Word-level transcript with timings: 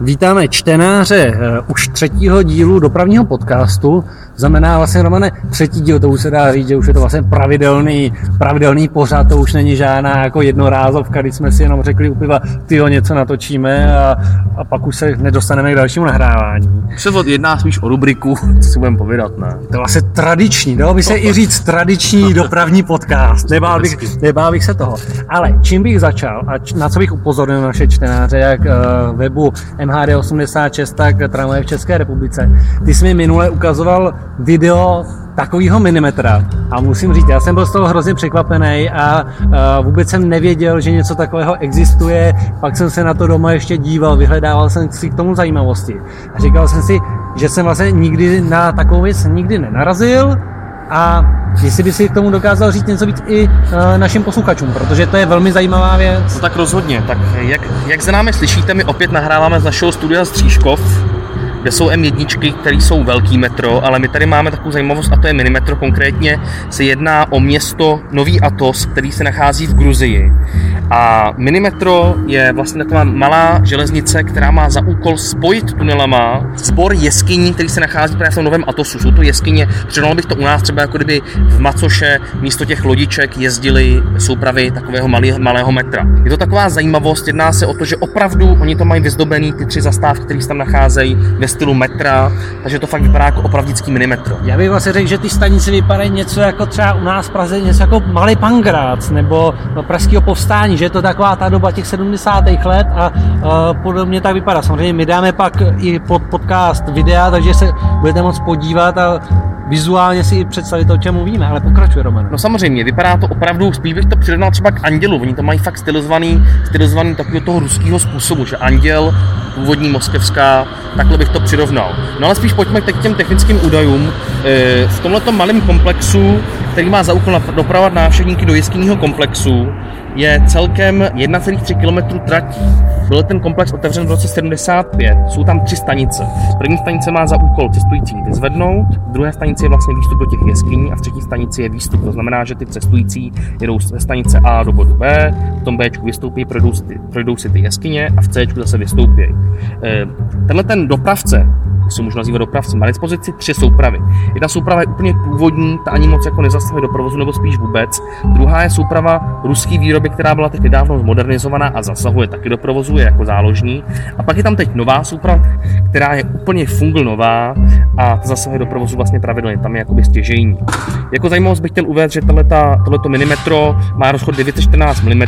Vítáme 0.00 0.48
čtenáře 0.48 1.32
uh, 1.34 1.70
už 1.70 1.88
třetího 1.88 2.42
dílu 2.42 2.78
dopravního 2.80 3.24
podcastu. 3.24 4.04
Znamená 4.36 4.78
vlastně, 4.78 5.02
Romane, 5.02 5.32
třetí 5.50 5.80
díl, 5.80 6.00
to 6.00 6.08
už 6.08 6.20
se 6.20 6.30
dá 6.30 6.52
říct, 6.52 6.68
že 6.68 6.76
už 6.76 6.86
je 6.86 6.94
to 6.94 7.00
vlastně 7.00 7.22
pravidelný, 7.22 8.12
pravidelný 8.38 8.88
pořád, 8.88 9.28
to 9.28 9.36
už 9.36 9.52
není 9.52 9.76
žádná 9.76 10.24
jako 10.24 10.42
jednorázovka, 10.42 11.20
kdy 11.20 11.32
jsme 11.32 11.52
si 11.52 11.62
jenom 11.62 11.82
řekli 11.82 12.10
u 12.10 12.14
piva, 12.14 12.40
tyjo, 12.66 12.88
něco 12.88 13.14
natočíme 13.14 13.98
a, 13.98 14.16
a 14.56 14.64
pak 14.64 14.86
už 14.86 14.96
se 14.96 15.16
nedostaneme 15.16 15.72
k 15.72 15.76
dalšímu 15.76 16.06
nahrávání. 16.06 16.68
Se 16.96 17.10
jedná 17.26 17.58
spíš 17.58 17.82
o 17.82 17.88
rubriku, 17.88 18.34
co 18.60 18.68
si 18.68 18.78
budeme 18.78 18.96
povídat, 18.96 19.38
ne? 19.38 19.48
To 19.50 19.74
je 19.74 19.78
vlastně 19.78 20.02
tradiční, 20.02 20.76
dalo 20.76 20.94
by 20.94 21.02
se 21.02 21.18
i 21.18 21.32
říct 21.32 21.60
tradiční 21.60 22.34
dopravní 22.42 22.82
podcast, 22.82 23.50
nebál 23.50 23.80
bych, 23.80 24.22
nebál 24.22 24.50
bych 24.52 24.64
se 24.64 24.74
toho. 24.74 24.96
Ale 25.28 25.54
čím 25.62 25.82
bych 25.82 26.00
začal 26.00 26.42
a 26.46 26.78
na 26.78 26.88
co 26.88 26.98
bych 26.98 27.12
upozornil 27.12 27.60
naše 27.60 27.88
čtenáře, 27.88 28.38
jak 28.38 28.60
uh, 28.60 28.66
webu 29.16 29.52
MHD86, 29.78 30.94
tak 30.94 31.16
tramvaje 31.28 31.62
v 31.62 31.66
České 31.66 31.98
republice. 31.98 32.50
Ty 32.84 32.94
jsi 32.94 33.04
mi 33.04 33.14
minule 33.14 33.50
ukazoval 33.50 34.14
video 34.38 35.04
takového 35.34 35.80
minimetra. 35.80 36.44
A 36.70 36.80
musím 36.80 37.14
říct, 37.14 37.28
já 37.28 37.40
jsem 37.40 37.54
byl 37.54 37.66
z 37.66 37.72
toho 37.72 37.88
hrozně 37.88 38.14
překvapený 38.14 38.90
a 38.90 39.22
uh, 39.22 39.84
vůbec 39.84 40.08
jsem 40.08 40.28
nevěděl, 40.28 40.80
že 40.80 40.90
něco 40.90 41.14
takového 41.14 41.56
existuje. 41.60 42.34
Pak 42.60 42.76
jsem 42.76 42.90
se 42.90 43.04
na 43.04 43.14
to 43.14 43.26
doma 43.26 43.52
ještě 43.52 43.78
díval, 43.78 44.16
vyhledával 44.16 44.70
jsem 44.70 44.92
si 44.92 45.10
k 45.10 45.14
tomu 45.14 45.34
zajímavosti. 45.34 46.00
A 46.34 46.38
říkal 46.38 46.68
jsem 46.68 46.82
si, 46.82 46.98
že 47.36 47.48
jsem 47.48 47.64
vlastně 47.64 47.92
nikdy 47.92 48.40
na 48.40 48.72
takovou 48.72 49.02
věc 49.02 49.24
nikdy 49.24 49.58
nenarazil 49.58 50.36
a 50.90 51.32
jestli 51.62 51.82
by 51.82 51.92
si 51.92 52.08
k 52.08 52.14
tomu 52.14 52.30
dokázal 52.30 52.72
říct 52.72 52.86
něco 52.86 53.06
víc 53.06 53.22
i 53.26 53.48
uh, 53.48 53.50
našim 53.96 54.22
posluchačům, 54.22 54.72
protože 54.72 55.06
to 55.06 55.16
je 55.16 55.26
velmi 55.26 55.52
zajímavá 55.52 55.96
věc. 55.96 56.34
No 56.34 56.40
tak 56.40 56.56
rozhodně. 56.56 57.04
Tak 57.06 57.18
jak, 57.34 57.60
jak 57.86 58.02
za 58.02 58.12
námi 58.12 58.32
slyšíte, 58.32 58.74
my 58.74 58.84
opět 58.84 59.12
nahráváme 59.12 59.60
z 59.60 59.64
našeho 59.64 59.92
studia 59.92 60.24
Střížkov, 60.24 60.80
kde 61.62 61.72
jsou 61.72 61.88
M1, 61.88 62.52
které 62.52 62.76
jsou 62.76 63.04
velký 63.04 63.38
metro, 63.38 63.84
ale 63.84 63.98
my 63.98 64.08
tady 64.08 64.26
máme 64.26 64.50
takovou 64.50 64.70
zajímavost 64.70 65.12
a 65.12 65.16
to 65.16 65.26
je 65.26 65.32
minimetro. 65.32 65.76
Konkrétně 65.76 66.40
se 66.70 66.84
jedná 66.84 67.32
o 67.32 67.40
město 67.40 68.00
Nový 68.12 68.40
Atos, 68.40 68.86
který 68.86 69.12
se 69.12 69.24
nachází 69.24 69.66
v 69.66 69.74
Gruzii. 69.74 70.32
A 70.90 71.32
Minimetro 71.36 72.14
je 72.26 72.52
vlastně 72.52 72.84
taková 72.84 73.04
malá 73.04 73.60
železnice, 73.64 74.22
která 74.22 74.50
má 74.50 74.70
za 74.70 74.80
úkol 74.86 75.18
spojit 75.18 75.72
tunelama 75.72 76.50
sbor 76.56 76.94
jeskyní, 76.94 77.54
který 77.54 77.68
se 77.68 77.80
nachází 77.80 78.16
právě 78.16 78.30
v 78.30 78.34
tom 78.34 78.44
novém 78.44 78.64
Atosu. 78.66 78.98
Jsou 78.98 79.10
to 79.10 79.22
jeskyně, 79.22 79.68
přirovnal 79.86 80.16
bych 80.16 80.26
to 80.26 80.36
u 80.36 80.42
nás 80.42 80.62
třeba 80.62 80.82
jako 80.82 80.96
kdyby 80.96 81.22
v 81.48 81.60
Macoše 81.60 82.18
místo 82.40 82.64
těch 82.64 82.84
lodiček 82.84 83.38
jezdili 83.38 84.02
soupravy 84.18 84.70
takového 84.70 85.08
malý, 85.08 85.32
malého 85.38 85.72
metra. 85.72 86.06
Je 86.24 86.30
to 86.30 86.36
taková 86.36 86.68
zajímavost, 86.68 87.26
jedná 87.26 87.52
se 87.52 87.66
o 87.66 87.74
to, 87.74 87.84
že 87.84 87.96
opravdu 87.96 88.56
oni 88.60 88.76
to 88.76 88.84
mají 88.84 89.02
vyzdobený, 89.02 89.52
ty 89.52 89.66
tři 89.66 89.80
zastávky, 89.80 90.24
které 90.24 90.42
se 90.42 90.48
tam 90.48 90.58
nacházejí 90.58 91.14
ve 91.14 91.48
stylu 91.56 91.74
metra, 91.74 92.32
takže 92.62 92.78
to 92.78 92.86
fakt 92.86 93.02
vypadá 93.02 93.24
jako 93.24 93.40
opravdický 93.42 93.90
minimetro. 93.90 94.36
Já 94.42 94.56
bych 94.56 94.70
vlastně 94.70 94.92
řekl, 94.92 95.08
že 95.08 95.18
ty 95.18 95.28
stanice 95.28 95.70
vypadají 95.70 96.10
něco 96.10 96.40
jako 96.40 96.66
třeba 96.66 96.92
u 96.94 97.00
nás 97.00 97.26
v 97.26 97.30
Praze, 97.30 97.60
něco 97.60 97.82
jako 97.82 98.00
malý 98.06 98.36
Pangrác 98.36 99.10
nebo 99.10 99.54
pražského 99.86 100.22
povstání 100.22 100.76
že 100.76 100.84
je 100.84 100.90
to 100.90 101.02
taková 101.02 101.36
ta 101.36 101.48
doba 101.48 101.72
těch 101.72 101.86
70. 101.86 102.44
let 102.64 102.86
a 102.94 103.10
uh, 103.10 103.82
podobně 103.82 104.20
tak 104.20 104.34
vypadá. 104.34 104.62
Samozřejmě 104.62 104.92
my 104.92 105.06
dáme 105.06 105.32
pak 105.32 105.62
i 105.78 105.98
pod 105.98 106.22
podcast 106.22 106.88
videa, 106.88 107.30
takže 107.30 107.54
se 107.54 107.72
budete 108.00 108.22
moct 108.22 108.40
podívat 108.40 108.98
a 108.98 109.20
vizuálně 109.68 110.24
si 110.24 110.36
i 110.36 110.44
představit, 110.44 110.90
o 110.90 110.96
čem 110.96 111.14
mluvíme, 111.14 111.46
ale 111.46 111.60
pokračuje 111.60 112.02
Roman. 112.02 112.28
No 112.30 112.38
samozřejmě, 112.38 112.84
vypadá 112.84 113.16
to 113.16 113.26
opravdu, 113.26 113.72
spíš 113.72 113.92
bych 113.92 114.04
to 114.06 114.16
přirovnal 114.16 114.50
třeba 114.50 114.70
k 114.70 114.84
Andělu, 114.84 115.18
oni 115.18 115.34
to 115.34 115.42
mají 115.42 115.58
fakt 115.58 115.78
stylizovaný, 115.78 116.44
stylizovaný 116.64 117.14
takového 117.14 117.44
toho 117.44 117.60
ruského 117.60 117.98
způsobu, 117.98 118.44
že 118.44 118.56
Anděl, 118.56 119.14
původní 119.54 119.88
moskevská, 119.88 120.66
takhle 120.96 121.18
bych 121.18 121.28
to 121.28 121.40
přirovnal. 121.40 121.96
No 122.20 122.26
ale 122.26 122.34
spíš 122.34 122.52
pojďme 122.52 122.80
k 122.80 123.02
těm 123.02 123.14
technickým 123.14 123.66
údajům. 123.66 124.12
E, 124.44 124.88
v 124.88 125.00
tomto 125.00 125.32
malém 125.32 125.60
komplexu, 125.60 126.38
který 126.72 126.90
má 126.90 127.02
za 127.02 127.12
úkol 127.12 127.42
dopravovat 127.54 127.92
návštěvníky 127.92 128.46
do 128.46 128.54
jeskyního 128.54 128.96
komplexu, 128.96 129.68
je 130.16 130.42
celkem 130.46 131.00
1,3 131.00 131.80
km 131.80 132.18
tratí. 132.18 132.60
Byl 133.08 133.22
ten 133.22 133.40
komplex 133.40 133.72
otevřen 133.72 134.06
v 134.06 134.10
roce 134.10 134.28
75. 134.28 135.18
Jsou 135.28 135.44
tam 135.44 135.60
tři 135.60 135.76
stanice. 135.76 136.26
První 136.58 136.78
stanice 136.78 137.10
má 137.10 137.26
za 137.26 137.36
úkol 137.42 137.68
cestující 137.68 138.16
vyzvednout, 138.22 138.86
druhé 139.12 139.32
stanici 139.32 139.64
je 139.64 139.68
vlastně 139.68 139.94
výstup 139.94 140.18
do 140.18 140.26
těch 140.26 140.40
jeskyní 140.48 140.92
a 140.92 140.96
třetí 140.96 141.20
stanici 141.20 141.62
je 141.62 141.68
výstup. 141.68 142.04
To 142.04 142.12
znamená, 142.12 142.44
že 142.44 142.54
ty 142.54 142.66
cestující 142.66 143.32
jedou 143.60 143.80
ze 143.80 144.00
stanice 144.00 144.40
A 144.44 144.62
do 144.62 144.72
bodu 144.72 144.94
B, 144.94 145.34
v 145.60 145.64
tom 145.64 145.76
B 145.76 145.90
vystoupí, 146.04 146.44
projdou 146.44 146.72
si, 146.72 146.82
ty, 146.84 147.00
projdou 147.12 147.36
si 147.36 147.50
ty 147.50 147.60
jeskyně 147.60 148.08
a 148.16 148.20
v 148.20 148.28
C 148.28 148.46
zase 148.56 148.78
vystoupí. 148.78 149.22
Eh, 149.82 150.06
tenhle 150.46 150.64
ten 150.64 150.88
dopravce 150.88 151.46
se 151.88 152.02
můžu 152.02 152.18
nazývat 152.18 152.38
dopravci, 152.38 152.76
má 152.76 152.86
dispozici 152.86 153.32
tři 153.32 153.54
soupravy. 153.54 153.98
Jedna 154.34 154.48
souprava 154.48 154.80
je 154.80 154.86
úplně 154.86 155.14
původní, 155.24 155.78
ta 155.84 155.90
ani 155.90 156.08
moc 156.08 156.26
jako 156.26 156.42
nezastavuje 156.42 156.82
do 156.82 156.88
provozu, 156.88 157.18
nebo 157.18 157.32
spíš 157.32 157.58
vůbec. 157.58 158.02
Druhá 158.24 158.62
je 158.62 158.70
souprava 158.70 159.40
ruský 159.44 159.78
výroby, 159.78 160.08
která 160.08 160.34
byla 160.34 160.48
teď 160.48 160.60
nedávno 160.60 160.98
zmodernizovaná 160.98 161.66
a 161.66 161.82
zasahuje 161.82 162.28
taky 162.28 162.48
do 162.48 162.58
provozu, 162.58 162.98
je 162.98 163.04
jako 163.04 163.24
záložní. 163.24 163.84
A 164.18 164.22
pak 164.22 164.36
je 164.36 164.42
tam 164.42 164.56
teď 164.56 164.74
nová 164.74 165.04
souprava, 165.04 165.42
která 165.90 166.14
je 166.14 166.24
úplně 166.24 166.66
fungl 166.66 167.04
nová 167.04 167.54
a 167.96 168.16
ta 168.16 168.28
zasahuje 168.28 168.58
do 168.58 168.66
provozu 168.66 168.96
vlastně 168.96 169.20
pravidelně, 169.20 169.58
tam 169.58 169.74
je 169.74 169.78
jakoby 169.78 170.04
stěžejní. 170.04 170.58
Jako 171.12 171.28
zajímavost 171.28 171.60
bych 171.60 171.70
chtěl 171.70 171.86
uvést, 171.86 172.12
že 172.12 172.20
tohleto 172.84 173.08
minimetro 173.08 173.76
má 173.94 174.12
rozchod 174.12 174.36
914 174.36 175.02
mm, 175.02 175.22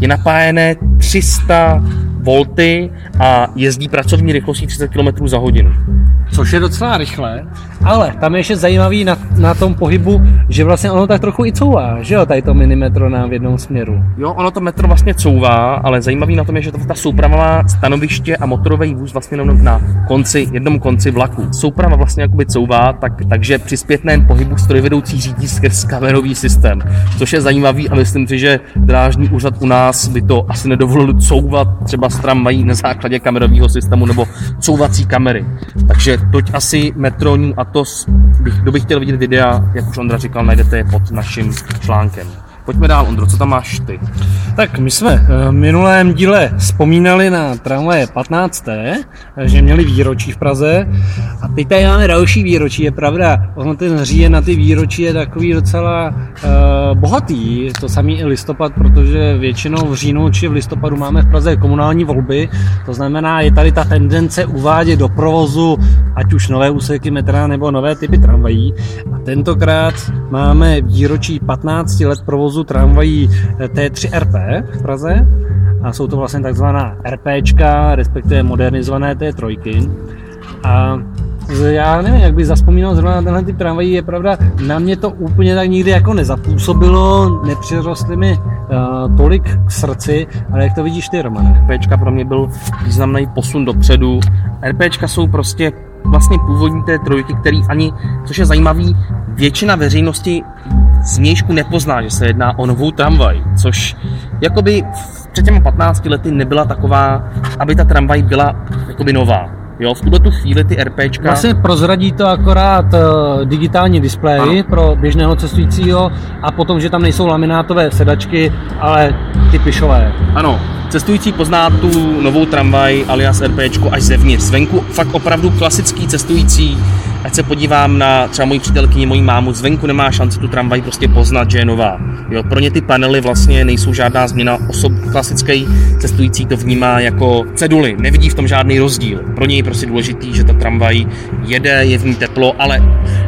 je 0.00 0.08
napájené 0.08 0.76
300 1.00 1.82
volty 2.22 2.90
a 3.20 3.46
jezdí 3.56 3.88
pracovní 3.88 4.32
rychlostí 4.32 4.66
30 4.66 4.88
km 4.88 5.28
za 5.28 5.38
hodinu. 5.38 5.70
Což 6.32 6.52
je 6.52 6.60
docela 6.60 6.98
rychle, 6.98 7.46
ale 7.84 8.14
tam 8.20 8.34
je 8.34 8.40
ještě 8.40 8.56
zajímavý 8.56 9.04
na, 9.04 9.18
na 9.38 9.54
tom 9.54 9.74
pohybu, 9.74 10.22
že 10.48 10.64
vlastně 10.64 10.90
ono 10.90 11.06
tak 11.06 11.20
trochu 11.20 11.44
i 11.44 11.52
couvá, 11.52 12.02
že 12.02 12.14
jo, 12.14 12.26
tady 12.26 12.42
to 12.42 12.54
minimetro 12.54 13.10
nám 13.10 13.30
v 13.30 13.32
jednom 13.32 13.58
směru. 13.58 14.04
Jo, 14.18 14.32
ono 14.32 14.50
to 14.50 14.60
metro 14.60 14.86
vlastně 14.86 15.14
couvá, 15.14 15.74
ale 15.74 16.02
zajímavý 16.02 16.36
na 16.36 16.44
tom 16.44 16.56
je, 16.56 16.62
že 16.62 16.72
to 16.72 16.78
ta 16.78 16.94
souprava 16.94 17.36
má 17.36 17.68
stanoviště 17.68 18.36
a 18.36 18.46
motorový 18.46 18.94
vůz 18.94 19.12
vlastně 19.12 19.34
jenom 19.34 19.64
na 19.64 19.80
konci, 20.08 20.48
jednom 20.52 20.78
konci 20.78 21.10
vlaku. 21.10 21.48
Souprava 21.52 21.96
vlastně 21.96 22.22
jakoby 22.22 22.46
couvá, 22.46 22.92
tak, 22.92 23.12
takže 23.28 23.58
při 23.58 23.76
zpětném 23.76 24.26
pohybu 24.26 24.56
strojvedoucí 24.56 25.20
řídí 25.20 25.48
skrz 25.48 25.84
kamerový 25.84 26.34
systém, 26.34 26.80
což 27.18 27.32
je 27.32 27.40
zajímavý 27.40 27.88
a 27.88 27.94
myslím 27.94 28.26
si, 28.26 28.38
že 28.38 28.60
drážní 28.76 29.28
úřad 29.28 29.54
u 29.60 29.66
nás 29.66 30.08
by 30.08 30.22
to 30.22 30.46
asi 30.48 30.68
nedovolil 30.68 30.89
couvat 31.18 31.68
třeba 31.84 32.10
z 32.10 32.18
tramvají 32.18 32.64
na 32.64 32.74
základě 32.74 33.18
kamerového 33.18 33.68
systému 33.68 34.06
nebo 34.06 34.26
couvací 34.60 35.06
kamery. 35.06 35.46
Takže 35.88 36.18
toť 36.32 36.50
asi 36.54 36.92
Metroní 36.96 37.54
a 37.54 37.64
to, 37.64 37.84
kdo 38.42 38.72
by 38.72 38.80
chtěl 38.80 39.00
vidět 39.00 39.16
videa, 39.16 39.70
jak 39.74 39.88
už 39.88 39.98
Ondra 39.98 40.18
říkal, 40.18 40.44
najdete 40.44 40.76
je 40.76 40.84
pod 40.84 41.10
naším 41.10 41.54
článkem. 41.80 42.26
Pojďme 42.64 42.88
dál, 42.88 43.06
Ondro, 43.08 43.26
co 43.26 43.36
tam 43.36 43.48
máš 43.48 43.80
ty? 43.80 44.00
Tak 44.60 44.78
my 44.78 44.90
jsme 44.90 45.12
eh, 45.12 45.48
v 45.48 45.52
minulém 45.52 46.14
díle 46.14 46.50
vzpomínali 46.58 47.30
na 47.30 47.56
tramvaje 47.56 48.06
15. 48.06 48.64
že 49.42 49.62
měli 49.62 49.84
výročí 49.84 50.32
v 50.32 50.36
Praze 50.36 50.88
a 51.42 51.48
teď 51.48 51.68
tady 51.68 51.84
máme 51.84 52.08
další 52.08 52.42
výročí, 52.42 52.82
je 52.82 52.92
pravda. 52.92 53.52
Ono 53.54 53.76
ten 53.76 54.04
říjen 54.04 54.32
na 54.32 54.40
ty 54.40 54.56
výročí 54.56 55.02
je 55.02 55.12
takový 55.12 55.52
docela 55.52 56.08
uh, 56.08 56.98
bohatý, 56.98 57.70
to 57.80 57.88
samý 57.88 58.18
i 58.18 58.24
listopad, 58.24 58.72
protože 58.74 59.38
většinou 59.38 59.86
v 59.86 59.94
říjnu 59.94 60.30
či 60.30 60.48
v 60.48 60.52
listopadu 60.52 60.96
máme 60.96 61.22
v 61.22 61.30
Praze 61.30 61.56
komunální 61.56 62.04
volby, 62.04 62.48
to 62.86 62.94
znamená, 62.94 63.40
je 63.40 63.52
tady 63.52 63.72
ta 63.72 63.84
tendence 63.84 64.46
uvádět 64.46 64.98
do 64.98 65.08
provozu 65.08 65.78
ať 66.16 66.32
už 66.32 66.48
nové 66.48 66.70
úseky 66.70 67.10
metra 67.10 67.46
nebo 67.46 67.70
nové 67.70 67.94
typy 67.94 68.18
tramvají. 68.18 68.74
A 69.14 69.18
tentokrát 69.18 69.94
máme 70.30 70.80
výročí 70.80 71.40
15 71.40 72.00
let 72.00 72.18
provozu 72.26 72.64
tramvají 72.64 73.30
T3RP 73.58 74.49
v 74.72 74.82
Praze 74.82 75.26
a 75.82 75.92
jsou 75.92 76.06
to 76.06 76.16
vlastně 76.16 76.40
takzvaná 76.40 76.96
RPčka, 77.10 77.94
respektive 77.94 78.42
modernizované 78.42 79.14
T3. 79.14 79.90
A 80.64 80.98
já 81.70 82.02
nevím, 82.02 82.20
jak 82.20 82.34
bych 82.34 82.46
zaspomínal 82.46 82.94
zrovna 82.94 83.20
na 83.20 83.22
tenhle 83.22 83.52
tramvají, 83.52 83.92
je 83.92 84.02
pravda, 84.02 84.36
na 84.66 84.78
mě 84.78 84.96
to 84.96 85.10
úplně 85.10 85.54
tak 85.54 85.70
nikdy 85.70 85.90
jako 85.90 86.14
nezapůsobilo, 86.14 87.40
nepřirostly 87.46 88.16
mi 88.16 88.38
uh, 88.38 89.16
tolik 89.16 89.58
k 89.66 89.70
srdci, 89.70 90.26
ale 90.52 90.64
jak 90.64 90.74
to 90.74 90.82
vidíš 90.82 91.08
ty, 91.08 91.22
Roman? 91.22 91.66
RPčka 91.68 91.96
pro 91.96 92.10
mě 92.10 92.24
byl 92.24 92.50
významný 92.84 93.26
posun 93.26 93.64
dopředu. 93.64 94.20
RPčka 94.62 95.08
jsou 95.08 95.26
prostě 95.26 95.72
vlastně 96.04 96.38
původní 96.46 96.82
té 96.82 96.98
trojky, 96.98 97.34
který 97.34 97.60
ani, 97.68 97.92
což 98.24 98.38
je 98.38 98.46
zajímavý, 98.46 98.96
většina 99.28 99.76
veřejnosti 99.76 100.42
z 101.04 101.18
nepozná, 101.48 102.02
že 102.02 102.10
se 102.10 102.26
jedná 102.26 102.58
o 102.58 102.66
novou 102.66 102.90
tramvaj, 102.90 103.42
což 103.62 103.96
jakoby 104.40 104.84
před 105.32 105.44
těmi 105.44 105.60
15 105.60 106.06
lety 106.06 106.30
nebyla 106.30 106.64
taková, 106.64 107.24
aby 107.58 107.76
ta 107.76 107.84
tramvaj 107.84 108.22
byla 108.22 108.56
jakoby 108.88 109.12
nová. 109.12 109.59
Jo, 109.80 109.94
v 109.94 110.00
tuhle 110.00 110.20
tu 110.20 110.30
chvíli 110.30 110.64
ty 110.64 110.84
RPčka... 110.84 111.24
Vlastně 111.24 111.54
prozradí 111.54 112.12
to 112.12 112.26
akorát 112.26 112.84
uh, 112.84 113.44
digitální 113.44 114.00
displej 114.00 114.40
ano. 114.40 114.62
pro 114.70 114.96
běžného 115.00 115.36
cestujícího 115.36 116.12
a 116.42 116.52
potom, 116.52 116.80
že 116.80 116.90
tam 116.90 117.02
nejsou 117.02 117.26
laminátové 117.26 117.90
sedačky, 117.90 118.52
ale 118.80 119.14
ty 119.50 119.58
pišové. 119.58 120.12
Ano, 120.34 120.60
Cestující 120.90 121.32
pozná 121.32 121.70
tu 121.70 122.22
novou 122.22 122.46
tramvaj 122.46 123.04
alias 123.08 123.40
RPčko 123.40 123.90
až 123.92 124.02
zevnitř. 124.02 124.44
Zvenku 124.44 124.80
fakt 124.80 125.14
opravdu 125.14 125.50
klasický 125.50 126.08
cestující, 126.08 126.78
ať 127.24 127.34
se 127.34 127.42
podívám 127.42 127.98
na 127.98 128.28
třeba 128.28 128.46
moji 128.46 128.60
přítelkyni, 128.60 129.06
moji 129.06 129.22
mámu, 129.22 129.52
zvenku 129.52 129.86
nemá 129.86 130.10
šanci 130.10 130.38
tu 130.38 130.48
tramvaj 130.48 130.82
prostě 130.82 131.08
poznat, 131.08 131.50
že 131.50 131.58
je 131.58 131.64
nová. 131.64 131.98
Jo, 132.30 132.42
pro 132.42 132.60
ně 132.60 132.70
ty 132.70 132.80
panely 132.80 133.20
vlastně 133.20 133.64
nejsou 133.64 133.92
žádná 133.92 134.28
změna. 134.28 134.58
Osob 134.68 134.92
klasický 135.12 135.68
cestující 135.98 136.46
to 136.46 136.56
vnímá 136.56 137.00
jako 137.00 137.44
ceduly, 137.54 137.96
nevidí 137.98 138.28
v 138.28 138.34
tom 138.34 138.48
žádný 138.48 138.78
rozdíl. 138.78 139.18
Pro 139.34 139.46
něj 139.46 139.62
prostě 139.70 139.86
důležitý, 139.86 140.34
že 140.34 140.44
ta 140.44 140.52
tramvaj 140.52 141.06
jede, 141.46 141.70
je 141.70 141.98
v 141.98 142.04
ní 142.04 142.14
teplo, 142.14 142.54
ale 142.58 142.82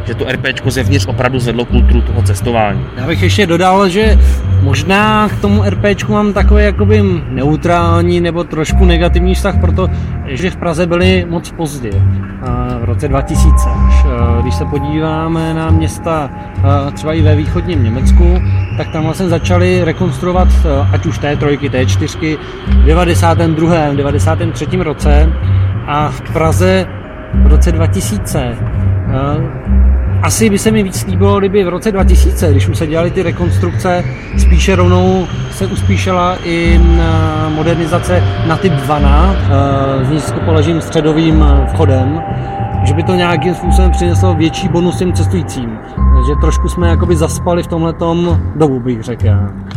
že 0.04 0.14
to 0.14 0.24
RPčko 0.24 0.70
zevnitř 0.70 1.06
opravdu 1.06 1.38
zvedlo 1.38 1.64
kulturu 1.64 2.00
toho 2.00 2.22
cestování. 2.22 2.86
Já 2.96 3.06
bych 3.06 3.22
ještě 3.22 3.46
dodal, 3.46 3.88
že 3.88 4.18
možná 4.62 5.28
k 5.28 5.40
tomu 5.40 5.62
RPčku 5.62 6.12
mám 6.12 6.32
takový 6.32 6.64
jakoby 6.64 7.02
neutrální 7.28 8.20
nebo 8.20 8.44
trošku 8.44 8.84
negativní 8.84 9.34
vztah, 9.34 9.60
protože 9.60 10.50
v 10.50 10.56
Praze 10.56 10.86
byli 10.86 11.26
moc 11.30 11.50
pozdě, 11.50 11.90
v 12.80 12.84
roce 12.84 13.08
2000. 13.08 13.68
Když 14.42 14.54
se 14.54 14.64
podíváme 14.64 15.54
na 15.54 15.70
města 15.70 16.30
třeba 16.94 17.12
i 17.12 17.22
ve 17.22 17.36
východním 17.36 17.84
Německu, 17.84 18.42
tak 18.76 18.88
tam 18.92 19.04
vlastně 19.04 19.28
začali 19.28 19.84
rekonstruovat 19.84 20.48
ať 20.92 21.06
už 21.06 21.20
T3, 21.20 21.58
T4 21.58 22.38
v 22.68 22.84
92. 22.84 23.94
93. 23.94 24.66
roce 24.76 25.32
a 25.87 26.08
v 26.08 26.20
Praze 26.20 26.87
v 27.34 27.46
roce 27.46 27.73
2000 27.73 28.56
asi 30.23 30.50
by 30.50 30.58
se 30.58 30.70
mi 30.70 30.82
víc 30.82 31.06
líbilo, 31.06 31.38
kdyby 31.38 31.64
v 31.64 31.69
roce 31.69 31.93
2000, 31.93 32.50
když 32.50 32.69
už 32.69 32.79
se 32.79 32.87
dělaly 32.87 33.11
ty 33.11 33.23
rekonstrukce, 33.23 34.05
spíše 34.38 34.76
rovnou 34.76 35.26
se 35.50 35.67
uspíšela 35.67 36.37
i 36.44 36.81
modernizace 37.55 38.23
na 38.46 38.56
typ 38.56 38.73
Vana 38.87 39.37
s 40.02 40.11
nízkopoložím 40.11 40.81
středovým 40.81 41.46
vchodem, 41.73 42.23
že 42.84 42.94
by 42.94 43.02
to 43.02 43.14
nějakým 43.14 43.55
způsobem 43.55 43.90
přineslo 43.90 44.34
větší 44.34 44.69
bonus 44.69 44.96
těm 44.96 45.12
cestujícím. 45.12 45.79
Takže 46.14 46.32
trošku 46.40 46.69
jsme 46.69 46.88
jakoby 46.88 47.17
zaspali 47.17 47.62
v 47.62 47.67
tomhle 47.67 47.94
dobu, 48.56 48.81
bych 48.81 49.02
řekl. 49.02 49.29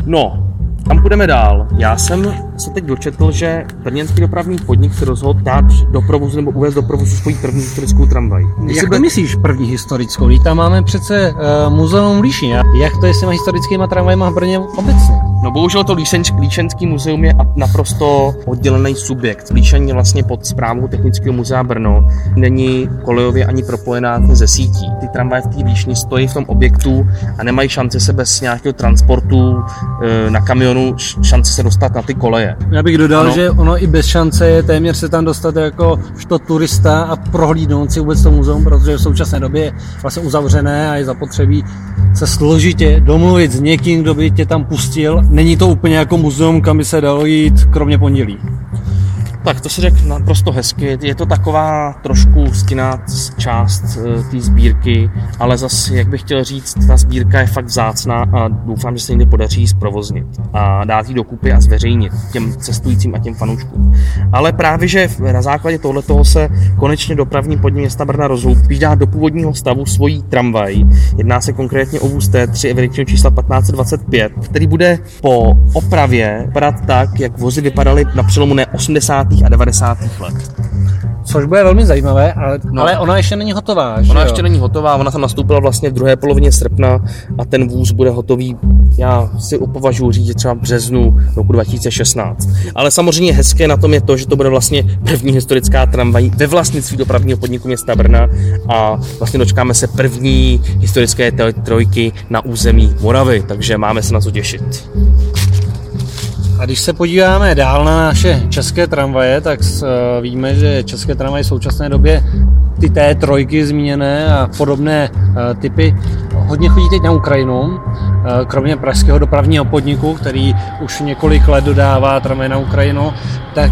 No, 0.05 0.44
tam 0.87 1.01
půjdeme 1.01 1.27
dál. 1.27 1.67
Já 1.77 1.97
jsem 1.97 2.33
se 2.57 2.69
teď 2.69 2.83
dočetl, 2.83 3.31
že 3.31 3.65
brněnský 3.83 4.21
dopravní 4.21 4.57
podnik 4.57 4.93
se 4.93 5.05
rozhodl 5.05 5.39
dát 5.41 5.65
do 5.65 6.01
provozu 6.01 6.35
nebo 6.35 6.51
uvést 6.51 6.73
do 6.73 6.81
provozu 6.81 7.15
svoji 7.15 7.35
první 7.35 7.61
historickou 7.61 8.05
tramvaj. 8.05 8.43
Jak 8.67 8.89
to 8.89 8.99
myslíš 8.99 9.35
první 9.35 9.67
historickou? 9.67 10.29
Tam 10.43 10.57
máme 10.57 10.83
přece 10.83 11.33
uh, 11.33 11.73
muzeum 11.73 12.21
Líšin. 12.21 12.49
Jak 12.79 12.97
to 12.99 13.05
je 13.05 13.13
s 13.13 13.19
těma 13.19 13.31
historickými 13.31 13.83
tramvajma 13.89 14.29
v 14.29 14.33
Brně 14.33 14.59
obecně? 14.59 15.34
No 15.45 15.51
bohužel 15.51 15.83
to 15.83 15.93
Líšenč, 15.93 16.31
Líšenský 16.39 16.85
muzeum 16.85 17.23
je 17.23 17.33
naprosto 17.55 18.33
oddělený 18.45 18.95
subjekt. 18.95 19.49
Líšen 19.49 19.87
je 19.87 19.93
vlastně 19.93 20.23
pod 20.23 20.45
zprávou 20.45 20.87
Technického 20.87 21.33
muzea 21.33 21.63
Brno. 21.63 22.07
Není 22.35 22.89
kolejově 23.03 23.45
ani 23.45 23.63
propojená 23.63 24.21
ze 24.31 24.47
sítí. 24.47 24.85
Ty 24.99 25.07
tramvaje 25.07 25.41
v 25.41 25.47
té 25.47 25.63
Líšni 25.63 25.95
stojí 25.95 26.27
v 26.27 26.33
tom 26.33 26.45
objektu 26.47 27.07
a 27.37 27.43
nemají 27.43 27.69
šanci 27.69 27.99
se 27.99 28.13
bez 28.13 28.41
nějakého 28.41 28.73
transportu 28.73 29.63
e, 30.01 30.31
na 30.31 30.41
kamionu 30.41 30.95
šanci 31.21 31.53
se 31.53 31.63
dostat 31.63 31.95
na 31.95 32.01
ty 32.01 32.13
koleje. 32.13 32.55
Já 32.71 32.83
bych 32.83 32.97
dodal, 32.97 33.21
ano. 33.21 33.31
že 33.31 33.51
ono 33.51 33.83
i 33.83 33.87
bez 33.87 34.05
šance 34.05 34.49
je 34.49 34.63
téměř 34.63 34.97
se 34.97 35.09
tam 35.09 35.25
dostat 35.25 35.55
jako 35.55 35.99
što 36.17 36.39
turista 36.39 37.03
a 37.03 37.15
prohlídnout 37.15 37.91
si 37.91 37.99
vůbec 37.99 38.23
to 38.23 38.31
muzeum, 38.31 38.63
protože 38.63 38.97
v 38.97 39.01
současné 39.01 39.39
době 39.39 39.63
je 39.63 39.73
vlastně 40.01 40.23
uzavřené 40.23 40.89
a 40.89 40.95
je 40.95 41.05
zapotřebí 41.05 41.63
se 42.15 42.27
složitě 42.27 42.99
domluvit 42.99 43.51
s 43.51 43.59
někým, 43.59 44.01
kdo 44.01 44.13
by 44.13 44.31
tě 44.31 44.45
tam 44.45 44.65
pustil 44.65 45.21
není 45.35 45.57
to 45.57 45.67
úplně 45.67 45.95
jako 45.95 46.17
muzeum, 46.17 46.61
kam 46.61 46.77
by 46.77 46.85
se 46.85 47.01
dalo 47.01 47.25
jít, 47.25 47.53
kromě 47.73 47.97
pondělí. 47.97 48.37
Tak 49.45 49.61
to 49.61 49.69
si 49.69 49.81
řekl 49.81 49.97
naprosto 50.07 50.51
hezky. 50.51 50.97
Je 51.01 51.15
to 51.15 51.25
taková 51.25 51.93
trošku 51.93 52.53
stinná 52.53 53.03
část 53.37 53.83
e, 53.97 54.23
té 54.31 54.39
sbírky, 54.39 55.09
ale 55.39 55.57
zase, 55.57 55.95
jak 55.95 56.07
bych 56.07 56.21
chtěl 56.21 56.43
říct, 56.43 56.87
ta 56.87 56.97
sbírka 56.97 57.39
je 57.39 57.47
fakt 57.47 57.65
vzácná 57.65 58.25
a 58.33 58.47
doufám, 58.47 58.97
že 58.97 59.03
se 59.03 59.11
někdy 59.11 59.25
podaří 59.25 59.67
zprovoznit 59.67 60.25
a 60.53 60.85
dát 60.85 61.09
ji 61.09 61.15
dokupy 61.15 61.51
a 61.51 61.61
zveřejnit 61.61 62.13
těm 62.31 62.53
cestujícím 62.57 63.15
a 63.15 63.19
těm 63.19 63.33
fanouškům. 63.33 63.95
Ale 64.31 64.53
právě, 64.53 64.87
že 64.87 65.09
na 65.31 65.41
základě 65.41 65.79
tohoto 65.79 66.25
se 66.25 66.49
konečně 66.79 67.15
dopravní 67.15 67.57
podnik 67.57 67.81
města 67.81 68.05
Brna 68.05 68.27
rozhodl 68.27 68.61
dát 68.79 68.99
do 68.99 69.07
původního 69.07 69.53
stavu 69.53 69.85
svojí 69.85 70.23
tramvaj. 70.23 70.83
Jedná 71.17 71.41
se 71.41 71.53
konkrétně 71.53 71.99
o 71.99 72.07
vůz 72.07 72.29
T3 72.29 72.69
evidentního 72.69 73.05
čísla 73.05 73.29
1525, 73.29 74.31
který 74.45 74.67
bude 74.67 74.99
po 75.21 75.57
opravě 75.73 76.43
vypadat 76.45 76.75
tak, 76.85 77.19
jak 77.19 77.37
vozy 77.37 77.61
vypadaly 77.61 78.05
na 78.15 78.23
přelomu 78.23 78.53
ne 78.53 78.65
80 78.65 79.34
a 79.43 79.49
90. 79.49 79.97
let. 80.19 80.51
Což 81.25 81.45
bude 81.45 81.63
velmi 81.63 81.85
zajímavé, 81.85 82.33
ale, 82.33 82.59
no. 82.71 82.81
ale 82.81 82.99
ona 82.99 83.17
ještě 83.17 83.35
není 83.35 83.51
hotová. 83.51 83.97
Ona 84.09 84.21
jo? 84.21 84.27
ještě 84.27 84.41
není 84.41 84.59
hotová, 84.59 84.95
ona 84.95 85.11
tam 85.11 85.21
nastoupila 85.21 85.59
vlastně 85.59 85.89
v 85.89 85.93
druhé 85.93 86.15
polovině 86.15 86.51
srpna 86.51 86.99
a 87.37 87.45
ten 87.45 87.67
vůz 87.67 87.91
bude 87.91 88.09
hotový, 88.09 88.57
já 88.97 89.29
si 89.39 89.57
upovažuji 89.57 90.11
říct, 90.11 90.35
třeba 90.35 90.53
v 90.53 90.57
březnu 90.57 91.17
roku 91.35 91.53
2016. 91.53 92.49
Ale 92.75 92.91
samozřejmě 92.91 93.33
hezké 93.33 93.67
na 93.67 93.77
tom 93.77 93.93
je 93.93 94.01
to, 94.01 94.17
že 94.17 94.27
to 94.27 94.35
bude 94.35 94.49
vlastně 94.49 94.83
první 95.03 95.31
historická 95.31 95.85
tramvaj 95.85 96.29
ve 96.29 96.47
vlastnictví 96.47 96.97
dopravního 96.97 97.37
podniku 97.37 97.67
města 97.67 97.95
Brna 97.95 98.27
a 98.69 98.99
vlastně 99.19 99.39
dočkáme 99.39 99.73
se 99.73 99.87
první 99.87 100.61
historické 100.79 101.31
trojky 101.63 102.13
na 102.29 102.45
území 102.45 102.95
Moravy, 103.01 103.43
takže 103.47 103.77
máme 103.77 104.03
se 104.03 104.13
na 104.13 104.21
co 104.21 104.31
těšit. 104.31 104.89
A 106.59 106.65
když 106.65 106.79
se 106.79 106.93
podíváme 106.93 107.55
dál 107.55 107.85
na 107.85 107.97
naše 107.97 108.43
české 108.49 108.87
tramvaje, 108.87 109.41
tak 109.41 109.59
eh, 109.61 110.21
víme, 110.21 110.55
že 110.55 110.83
české 110.83 111.15
tramvaje 111.15 111.43
v 111.43 111.47
současné 111.47 111.89
době 111.89 112.23
ty 112.79 112.89
té 112.89 113.15
trojky 113.15 113.65
zmíněné 113.65 114.27
a 114.27 114.49
podobné 114.57 115.09
eh, 115.13 115.53
typy 115.53 115.95
hodně 116.47 116.69
chodí 116.69 116.89
teď 116.89 117.01
na 117.01 117.11
Ukrajinu, 117.11 117.79
eh, 117.79 118.45
kromě 118.45 118.77
pražského 118.77 119.19
dopravního 119.19 119.65
podniku, 119.65 120.13
který 120.13 120.55
už 120.81 121.01
několik 121.01 121.47
let 121.47 121.63
dodává 121.63 122.19
tramvaj 122.19 122.49
na 122.49 122.57
Ukrajinu, 122.57 123.13
tak 123.53 123.71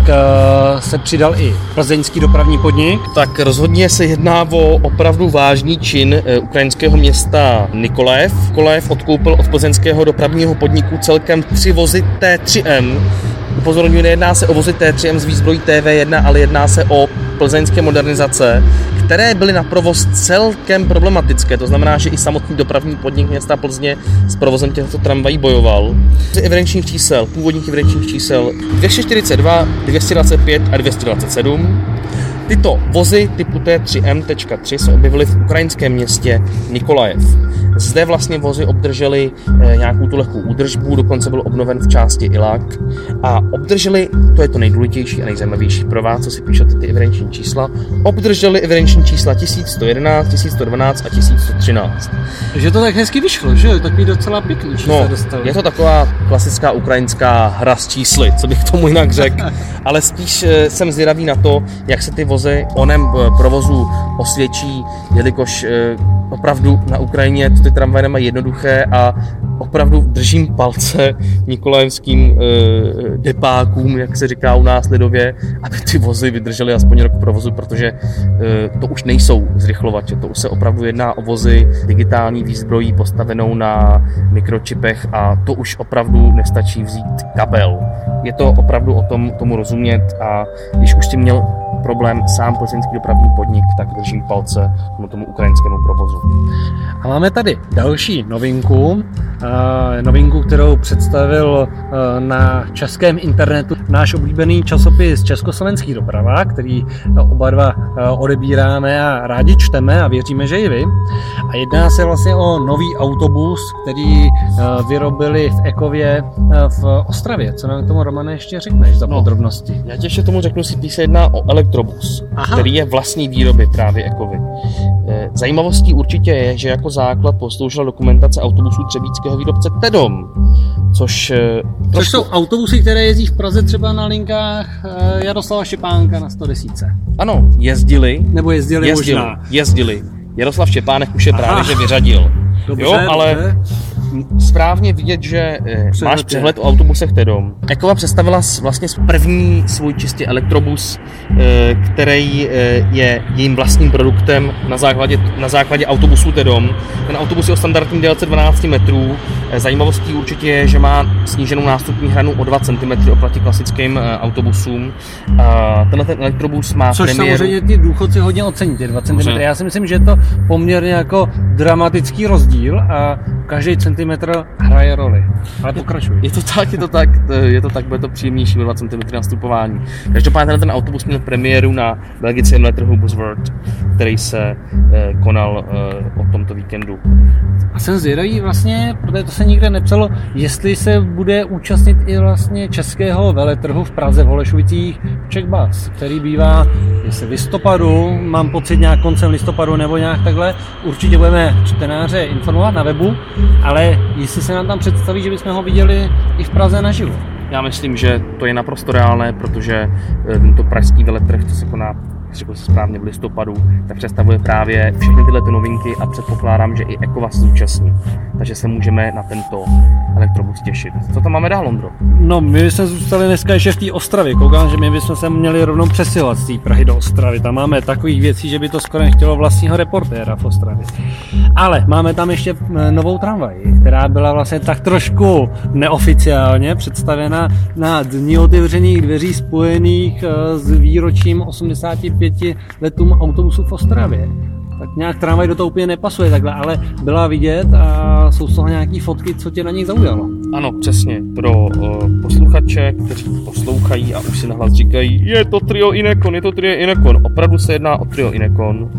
se 0.80 0.98
přidal 0.98 1.36
i 1.36 1.56
plzeňský 1.75 2.20
dopravní 2.20 2.58
podnik. 2.58 3.02
Tak 3.16 3.40
rozhodně 3.40 3.90
se 3.90 4.06
jedná 4.06 4.46
o 4.52 4.75
opravdu 4.75 5.30
vážný 5.30 5.78
čin 5.78 6.24
ukrajinského 6.42 6.98
města 6.98 7.68
Nikolajev. 7.74 8.34
Nikolajev 8.48 8.92
odkoupil 8.92 9.34
od 9.34 9.48
plzeňského 9.48 10.04
dopravního 10.04 10.56
podniku 10.56 10.98
celkem 10.98 11.44
tři 11.44 11.72
vozy 11.72 12.06
T3M, 12.20 13.00
Upozorňuji, 13.58 14.02
nejedná 14.02 14.36
se 14.36 14.48
o 14.48 14.54
vozy 14.54 14.74
T3M 14.74 15.18
z 15.18 15.25
výzbrojí 15.25 15.60
TV1, 15.60 16.25
ale 16.25 16.39
jedná 16.39 16.68
se 16.68 16.84
o 16.84 17.08
plzeňské 17.44 17.82
modernizace, 17.82 18.64
které 19.06 19.36
byly 19.36 19.54
na 19.54 19.64
provoz 19.64 20.08
celkem 20.14 20.88
problematické. 20.88 21.58
To 21.58 21.68
znamená, 21.68 21.98
že 21.98 22.10
i 22.10 22.18
samotný 22.18 22.56
dopravní 22.56 22.96
podnik 22.96 23.30
města 23.30 23.58
Plzně 23.58 23.98
s 24.28 24.36
provozem 24.36 24.72
těchto 24.72 24.98
tramvají 24.98 25.38
bojoval. 25.38 25.96
Z 26.32 26.38
evidenčních 26.38 26.86
čísel, 26.86 27.26
původních 27.26 27.68
evidenčních 27.68 28.08
čísel 28.08 28.52
242, 28.74 29.68
225 29.86 30.62
a 30.72 30.78
227 30.78 31.86
Tyto 32.48 32.80
vozy 32.92 33.30
typu 33.38 33.60
T3M.3 33.60 34.78
se 34.78 34.94
objevily 34.94 35.26
v 35.26 35.38
ukrajinském 35.46 35.92
městě 35.92 36.42
Nikolajev. 36.70 37.24
Zde 37.76 38.06
vlastně 38.06 38.38
vozy 38.38 38.66
obdržely 38.66 39.32
eh, 39.62 39.78
nějakou 39.78 40.08
tu 40.08 40.18
lehkou 40.18 40.40
údržbu, 40.40 40.96
dokonce 40.96 41.30
byl 41.30 41.42
obnoven 41.46 41.80
v 41.80 41.88
části 41.88 42.26
Ilak 42.26 42.62
a 43.24 43.42
obdrželi, 43.52 44.10
to 44.36 44.42
je 44.42 44.48
to 44.48 44.58
nejdůležitější 44.58 45.22
a 45.22 45.26
nejzajímavější 45.26 45.84
pro 45.84 46.02
vás, 46.02 46.22
co 46.22 46.32
si 46.32 46.42
píšete 46.42 46.76
ty 46.76 46.88
evidenční 46.88 47.30
čísla, 47.30 47.70
obdrželi 48.04 48.62
evidenční 48.62 49.06
čísla 49.06 49.34
1111, 49.34 50.30
1112 50.30 51.06
a 51.06 51.10
1113. 51.10 52.12
Že 52.56 52.72
to 52.72 52.82
tak 52.82 52.96
hezky 52.96 53.22
vyšlo, 53.22 53.56
že 53.56 53.68
jo? 53.68 53.80
Takový 53.80 54.06
docela 54.06 54.42
pěkný 54.42 54.78
čísla 54.78 55.02
no, 55.02 55.08
dostali. 55.08 55.48
Je 55.48 55.54
to 55.54 55.62
taková 55.62 56.08
klasická 56.28 56.72
ukrajinská 56.72 57.48
hra 57.48 57.76
s 57.76 57.88
čísly, 57.88 58.34
co 58.38 58.48
bych 58.48 58.64
tomu 58.64 58.88
jinak 58.88 59.12
řekl, 59.12 59.44
ale 59.86 60.02
spíš 60.02 60.44
eh, 60.44 60.70
jsem 60.70 60.92
zvědavý 60.92 61.26
na 61.26 61.36
to, 61.36 61.64
jak 61.88 62.02
se 62.02 62.12
ty 62.12 62.26
vozy 62.34 62.66
onem 62.74 63.06
eh, 63.06 63.30
provozu 63.38 63.90
osvědčí, 64.18 64.84
jelikož 65.16 65.66
opravdu 66.34 66.80
na 66.90 66.98
Ukrajině 66.98 67.50
ty 67.50 67.72
tramvaje 67.72 68.04
nemají 68.04 68.25
jednoduché 68.25 68.86
a 68.92 69.16
opravdu 69.58 70.02
držím 70.02 70.56
palce 70.56 71.13
nikolajevským 71.48 72.20
e, 72.20 72.38
depákům, 73.18 73.98
jak 73.98 74.18
se 74.18 74.28
říká 74.28 74.56
u 74.56 74.63
nás 74.63 74.90
lidově, 74.90 75.36
aby 75.63 75.78
ty 75.92 75.98
vozy 75.98 76.32
vydržely 76.32 76.74
aspoň 76.74 77.02
rok 77.02 77.12
provozu, 77.20 77.52
protože 77.52 77.88
e, 77.88 78.70
to 78.80 78.88
už 78.88 79.04
nejsou 79.04 79.48
zrychlovače, 79.56 80.16
to 80.16 80.28
už 80.28 80.38
se 80.38 80.50
opravdu 80.50 80.86
jedná 80.86 81.18
o 81.18 81.22
vozy 81.22 81.70
digitální 81.86 82.44
výzbrojí 82.44 82.94
postavenou 82.94 83.56
na 83.56 84.06
mikročipech 84.32 85.08
a 85.13 85.36
to 85.46 85.54
už 85.54 85.78
opravdu 85.80 86.32
nestačí 86.32 86.84
vzít 86.84 87.24
kabel. 87.36 87.80
Je 88.24 88.34
to 88.34 88.50
opravdu 88.50 88.94
o 88.94 89.04
tom 89.04 89.32
tomu 89.32 89.56
rozumět 89.56 90.13
a 90.22 90.46
když 90.78 90.96
už 90.96 91.06
si 91.08 91.18
měl 91.18 91.62
problém 91.84 92.27
sám 92.27 92.56
plzeňský 92.56 92.94
dopravní 92.94 93.30
podnik, 93.36 93.63
tak 93.77 93.94
držím 93.94 94.24
palce 94.27 94.74
tomu, 94.96 95.08
tomu 95.08 95.25
ukrajinskému 95.25 95.75
provozu. 95.84 96.22
A 97.01 97.08
máme 97.08 97.32
tady 97.32 97.58
další 97.75 98.25
novinku, 98.27 99.03
novinku, 100.01 100.42
kterou 100.42 100.75
představil 100.75 101.68
na 102.20 102.65
českém 102.74 103.18
internetu 103.22 103.75
náš 103.89 104.13
oblíbený 104.13 104.63
časopis 104.63 105.24
Československý 105.24 105.94
doprava, 105.94 106.46
který 106.46 106.86
oba 107.32 107.50
dva 107.50 107.75
odebíráme 108.18 109.03
a 109.03 109.27
rádi 109.27 109.56
čteme 109.58 110.01
a 110.01 110.08
věříme, 110.08 110.48
že 110.48 110.60
i 110.60 110.70
vy. 110.70 110.86
A 111.50 111.56
jedná 111.56 111.89
se 111.89 112.06
vlastně 112.06 112.36
o 112.36 112.60
nový 112.60 112.98
autobus, 112.98 113.60
který 113.84 114.27
vyrobili 114.88 115.50
v 115.50 115.65
Ekově 115.65 116.24
v 116.68 117.03
Ostravě. 117.08 117.53
Co 117.53 117.68
nám 117.68 117.84
k 117.84 117.88
tomu, 117.88 118.03
Romane, 118.03 118.32
ještě 118.32 118.60
řekneš 118.60 118.98
za 118.98 119.06
no, 119.06 119.15
podrobnosti? 119.15 119.82
Já 119.86 119.98
tě 119.98 120.06
ještě 120.06 120.24
tomu 120.24 120.42
řeknu, 120.42 120.63
si 120.63 120.89
se 120.89 121.01
jedná 121.01 121.34
o 121.34 121.42
elektrobus, 121.63 122.24
Aha. 122.36 122.53
který 122.53 122.74
je 122.74 122.86
vlastní 122.86 123.27
výroby 123.27 123.67
právě 123.74 124.03
Ekovy. 124.03 124.39
Eh, 125.08 125.29
zajímavostí 125.34 125.93
určitě 125.93 126.32
je, 126.32 126.58
že 126.58 126.70
jako 126.70 126.89
základ 126.89 127.38
posloužila 127.38 127.86
dokumentace 127.86 128.41
autobusů 128.41 128.84
třebíckého 128.89 129.38
výrobce 129.38 129.70
Tedom, 129.82 130.25
což... 130.98 131.29
Eh, 131.29 131.38
trošku... 131.91 131.93
Což 131.93 132.10
jsou 132.10 132.24
autobusy, 132.24 132.82
které 132.82 133.03
jezdí 133.03 133.25
v 133.25 133.38
Praze 133.38 133.62
třeba 133.62 133.93
na 133.93 134.05
linkách 134.05 134.86
eh, 134.86 135.25
Jaroslava 135.25 135.65
Štěpánka 135.65 136.20
na 136.20 136.29
110. 136.29 136.70
Ano, 137.17 137.50
jezdili. 137.58 138.20
Nebo 138.27 138.51
jezdili, 138.51 138.88
jezdili 138.88 139.20
možná. 139.20 139.41
Jezdili. 139.50 140.03
Jaroslav 140.38 140.70
Štěpánek 140.70 141.15
už 141.15 141.25
je 141.25 141.34
Aha. 141.34 141.41
právě 141.41 141.63
že 141.63 141.75
vyřadil. 141.75 142.32
Dobře, 142.67 142.84
jo, 142.84 143.00
ale 143.10 143.36
dobře 143.36 143.93
správně 144.39 144.93
vidět, 144.93 145.24
že 145.24 145.58
eh, 145.65 145.91
Přehled 145.91 146.12
máš 146.12 146.24
přehled 146.24 146.60
o 146.60 146.62
autobusech 146.62 147.12
Tedom. 147.12 147.53
Ekova 147.70 147.96
představila 147.96 148.41
vlastně 148.62 148.88
první 149.08 149.63
svůj 149.67 149.93
čistě 149.93 150.25
elektrobus, 150.25 151.00
eh, 151.39 151.75
který 151.75 152.48
eh, 152.50 152.88
je 152.91 153.24
jejím 153.36 153.55
vlastním 153.55 153.91
produktem 153.91 154.51
na 154.67 154.77
základě, 154.77 155.17
na 155.38 155.48
základě 155.50 155.86
autobusu 155.86 156.32
Tedom. 156.32 156.70
Ten 157.08 157.15
autobus 157.15 157.48
je 157.48 157.53
o 157.53 157.58
standardní 157.58 158.01
délce 158.01 158.25
12 158.25 158.63
metrů. 158.63 159.17
Zajímavostí 159.57 160.13
určitě 160.13 160.48
je, 160.48 160.67
že 160.67 160.79
má 160.79 161.05
sníženou 161.25 161.65
nástupní 161.65 162.10
hranu 162.10 162.31
o 162.31 162.43
2 162.43 162.60
cm 162.60 163.10
oproti 163.12 163.39
klasickým 163.39 164.00
autobusům. 164.22 164.93
Tenhle 165.89 166.05
ten 166.05 166.17
elektrobus 166.19 166.74
má 166.74 166.93
Což 166.93 167.12
premiéru... 167.12 167.38
samozřejmě 167.38 167.62
ty 167.62 167.77
důchodci 167.77 168.19
hodně 168.19 168.43
ocení, 168.43 168.77
ty 168.77 168.88
2 168.88 169.01
cm. 169.01 169.19
Já 169.19 169.55
si 169.55 169.63
myslím, 169.63 169.88
že 169.88 169.95
je 169.95 170.00
to 170.00 170.17
poměrně 170.48 170.91
jako 170.91 171.29
dramatický 171.55 172.27
rozdíl 172.27 172.79
a 172.79 173.19
každý 173.48 173.77
centimetr 173.77 174.45
hraje 174.60 174.95
roli. 174.95 175.25
Ale 175.63 175.74
pokračuj. 175.74 176.19
Je 176.22 176.31
to 176.31 176.41
tak, 176.41 176.72
je 176.72 176.77
to 176.77 176.88
tak, 176.88 177.10
je 177.43 177.62
to 177.62 177.69
tak, 177.69 177.86
bude 177.86 178.00
to 178.00 178.10
příjemnější 178.10 178.60
2 178.60 178.74
cm 178.74 179.00
nastupování. 179.13 179.81
Každopádně 180.13 180.57
ten 180.57 180.72
autobus 180.72 181.05
měl 181.05 181.19
premiéru 181.19 181.72
na 181.72 182.00
belgickém 182.22 182.63
letrhu 182.63 182.98
Buzzword, 182.98 183.53
který 183.95 184.17
se 184.17 184.55
eh, 184.93 185.13
konal 185.24 185.65
eh, 185.67 186.22
o 186.22 186.31
tomto 186.31 186.53
víkendu. 186.53 187.00
A 187.74 187.80
jsem 187.80 187.98
zvědavý 187.98 188.39
vlastně, 188.39 188.98
protože 189.01 189.24
to 189.24 189.32
se 189.32 189.46
nikde 189.46 189.70
nepsalo, 189.70 190.10
jestli 190.36 190.75
se 190.75 191.01
bude 191.01 191.46
účastnit 191.46 191.98
i 192.06 192.18
vlastně 192.18 192.70
českého 192.70 193.34
veletrhu 193.34 193.84
v 193.84 193.92
Praze 193.92 194.24
v 194.24 194.27
Holešovicích 194.27 195.00
Checkbus, 195.34 195.89
který 195.96 196.20
bývá 196.20 196.68
jestli 197.03 197.27
v 197.27 197.30
listopadu, 197.30 198.18
mám 198.22 198.50
pocit 198.50 198.77
nějak 198.77 199.01
koncem 199.01 199.32
listopadu 199.32 199.75
nebo 199.75 199.98
nějak 199.98 200.24
takhle. 200.24 200.56
Určitě 200.84 201.18
budeme 201.18 201.56
čtenáře 201.65 202.24
informovat 202.24 202.72
na 202.72 202.84
webu, 202.84 203.15
ale 203.63 204.00
jestli 204.15 204.42
se 204.42 204.53
nám 204.53 204.68
tam 204.68 204.80
představí, 204.80 205.22
že 205.22 205.30
bychom 205.30 205.51
ho 205.51 205.63
viděli 205.63 206.10
i 206.38 206.44
v 206.44 206.50
Praze 206.50 206.82
naživo. 206.82 207.15
Já 207.51 207.62
myslím, 207.62 207.98
že 207.98 208.22
to 208.39 208.46
je 208.46 208.53
naprosto 208.53 208.92
reálné, 208.92 209.34
protože 209.34 209.89
eh, 210.30 210.39
tento 210.39 210.63
pražský 210.63 211.03
veletrh, 211.03 211.46
co 211.46 211.56
se 211.56 211.65
koná 211.65 211.94
řekl 212.36 212.56
se 212.56 212.66
správně 212.66 213.00
v 213.00 213.04
listopadu, 213.04 213.54
tak 213.88 213.98
představuje 213.98 214.40
právě 214.40 214.94
všechny 215.00 215.25
tyhle 215.25 215.42
ty 215.42 215.52
novinky 215.52 215.96
a 216.00 216.06
předpokládám, 216.06 216.75
že 216.75 216.84
i 216.84 216.98
Ekova 217.02 217.30
se 217.30 217.40
zúčastní. 217.40 217.94
Takže 218.38 218.56
se 218.56 218.68
můžeme 218.68 219.12
na 219.12 219.24
tento 219.24 219.66
elektrobus 220.16 220.62
těšit. 220.62 220.94
Co 221.13 221.22
tam 221.22 221.32
máme 221.32 221.50
dál, 221.50 221.63
Londro? 221.63 221.90
No, 222.02 222.42
my 222.42 222.72
jsme 222.72 222.88
zůstali 222.88 223.25
dneska 223.25 223.54
ještě 223.54 223.72
v 223.72 223.75
té 223.75 223.92
Ostravě. 223.92 224.34
Koukám, 224.34 224.70
že 224.70 224.78
my 224.78 224.92
bychom 224.92 225.16
se 225.16 225.30
měli 225.30 225.66
rovnou 225.66 225.88
přesilovat 225.88 226.38
z 226.38 226.48
té 226.48 226.63
Prahy 226.63 226.86
do 226.86 226.98
Ostravy. 226.98 227.40
Tam 227.40 227.56
máme 227.56 227.82
takových 227.82 228.22
věcí, 228.22 228.50
že 228.50 228.60
by 228.60 228.70
to 228.70 228.80
skoro 228.80 229.04
nechtělo 229.04 229.36
vlastního 229.36 229.78
reportéra 229.78 230.36
v 230.36 230.46
Ostravě. 230.46 230.86
Ale 231.56 231.86
máme 231.88 232.13
tam 232.13 232.32
ještě 232.32 232.56
eh, 232.75 232.92
novou 232.92 233.18
tramvaj, 233.18 233.56
která 233.82 234.08
byla 234.08 234.34
vlastně 234.34 234.60
tak 234.60 234.80
trošku 234.80 235.50
neoficiálně 235.74 236.75
představena 236.75 237.48
na 237.75 238.04
dní 238.04 238.38
otevřených 238.38 239.02
dveří 239.02 239.34
spojených 239.34 240.24
eh, 240.24 240.60
s 240.60 240.72
výročím 240.72 241.42
85 241.42 242.13
pěti 242.24 242.56
letům 242.82 243.12
autobusu 243.12 243.63
v 243.63 243.72
Ostravě. 243.72 244.30
Tak 244.80 244.89
nějak 244.98 245.20
tramvaj 245.20 245.48
do 245.48 245.56
toho 245.56 245.70
úplně 245.70 245.88
nepasuje 245.88 246.32
takhle, 246.32 246.53
ale 246.53 246.80
byla 247.03 247.27
vidět 247.27 247.68
a 247.74 248.32
jsou 248.32 248.48
z 248.48 248.56
toho 248.56 248.68
nějaký 248.68 249.00
fotky, 249.00 249.36
co 249.36 249.51
tě 249.51 249.63
na 249.63 249.72
nich 249.72 249.88
zaujalo. 249.88 250.30
Ano, 250.53 250.72
přesně. 250.72 251.22
Pro 251.36 251.65
uh, 251.65 252.22
posluchače, 252.22 252.94
kteří 253.06 253.25
poslouchají 253.46 254.13
a 254.13 254.20
už 254.20 254.39
si 254.39 254.48
nahlas 254.48 254.74
říkají, 254.74 255.25
je 255.25 255.46
to 255.46 255.60
trio 255.60 255.92
Inekon, 255.92 256.36
je 256.36 256.42
to 256.42 256.51
trio 256.51 256.80
Inekon. 256.80 257.20
Opravdu 257.24 257.58
se 257.58 257.74
jedná 257.74 257.98
o 257.98 258.06
trio 258.06 258.32
Inekon. 258.32 258.89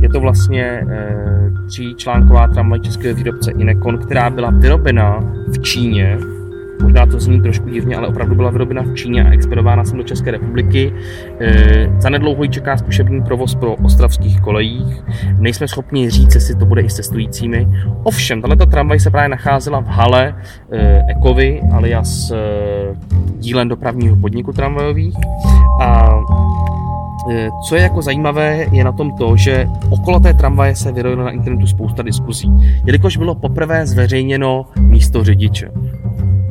Je 0.00 0.08
to 0.08 0.20
vlastně 0.20 0.80
uh, 0.84 1.66
tříčlánková 1.68 2.48
tramvaj 2.48 2.80
českého 2.80 3.14
výrobce 3.14 3.50
Inekon, 3.50 3.98
která 3.98 4.30
byla 4.30 4.50
vyrobena 4.50 5.24
v 5.48 5.58
Číně 5.62 6.18
Možná 6.82 7.06
to 7.06 7.20
zní 7.20 7.40
trošku 7.40 7.68
divně, 7.68 7.96
ale 7.96 8.08
opravdu 8.08 8.34
byla 8.34 8.50
vyrobena 8.50 8.82
v 8.82 8.94
Číně 8.94 9.24
a 9.24 9.32
expedována 9.32 9.84
sem 9.84 9.98
do 9.98 10.04
České 10.04 10.30
republiky. 10.30 10.92
E, 11.40 11.92
za 11.98 12.10
nedlouho 12.10 12.42
ji 12.42 12.48
čeká 12.48 12.76
zkušební 12.76 13.22
provoz 13.22 13.54
pro 13.54 13.74
ostravských 13.74 14.40
kolejích. 14.40 15.04
Nejsme 15.38 15.68
schopni 15.68 16.10
říct, 16.10 16.34
jestli 16.34 16.54
to 16.54 16.66
bude 16.66 16.82
i 16.82 16.90
s 16.90 16.94
cestujícími. 16.94 17.68
Ovšem, 18.02 18.42
tato 18.42 18.66
tramvaj 18.66 19.00
se 19.00 19.10
právě 19.10 19.28
nacházela 19.28 19.80
v 19.80 19.86
hale 19.86 20.34
e, 20.72 21.02
Ekovy, 21.10 21.60
alias 21.72 22.30
e, 22.30 22.36
dílem 23.38 23.68
dopravního 23.68 24.16
podniku 24.16 24.52
tramvajových. 24.52 25.16
A 25.80 26.10
co 27.68 27.76
je 27.76 27.82
jako 27.82 28.02
zajímavé, 28.02 28.66
je 28.72 28.84
na 28.84 28.92
tom 28.92 29.16
to, 29.16 29.36
že 29.36 29.66
okolo 29.90 30.20
té 30.20 30.34
tramvaje 30.34 30.76
se 30.76 30.92
vyrojilo 30.92 31.24
na 31.24 31.30
internetu 31.30 31.66
spousta 31.66 32.02
diskuzí, 32.02 32.50
jelikož 32.84 33.16
bylo 33.16 33.34
poprvé 33.34 33.86
zveřejněno 33.86 34.66
místo 34.80 35.24
řidiče. 35.24 35.70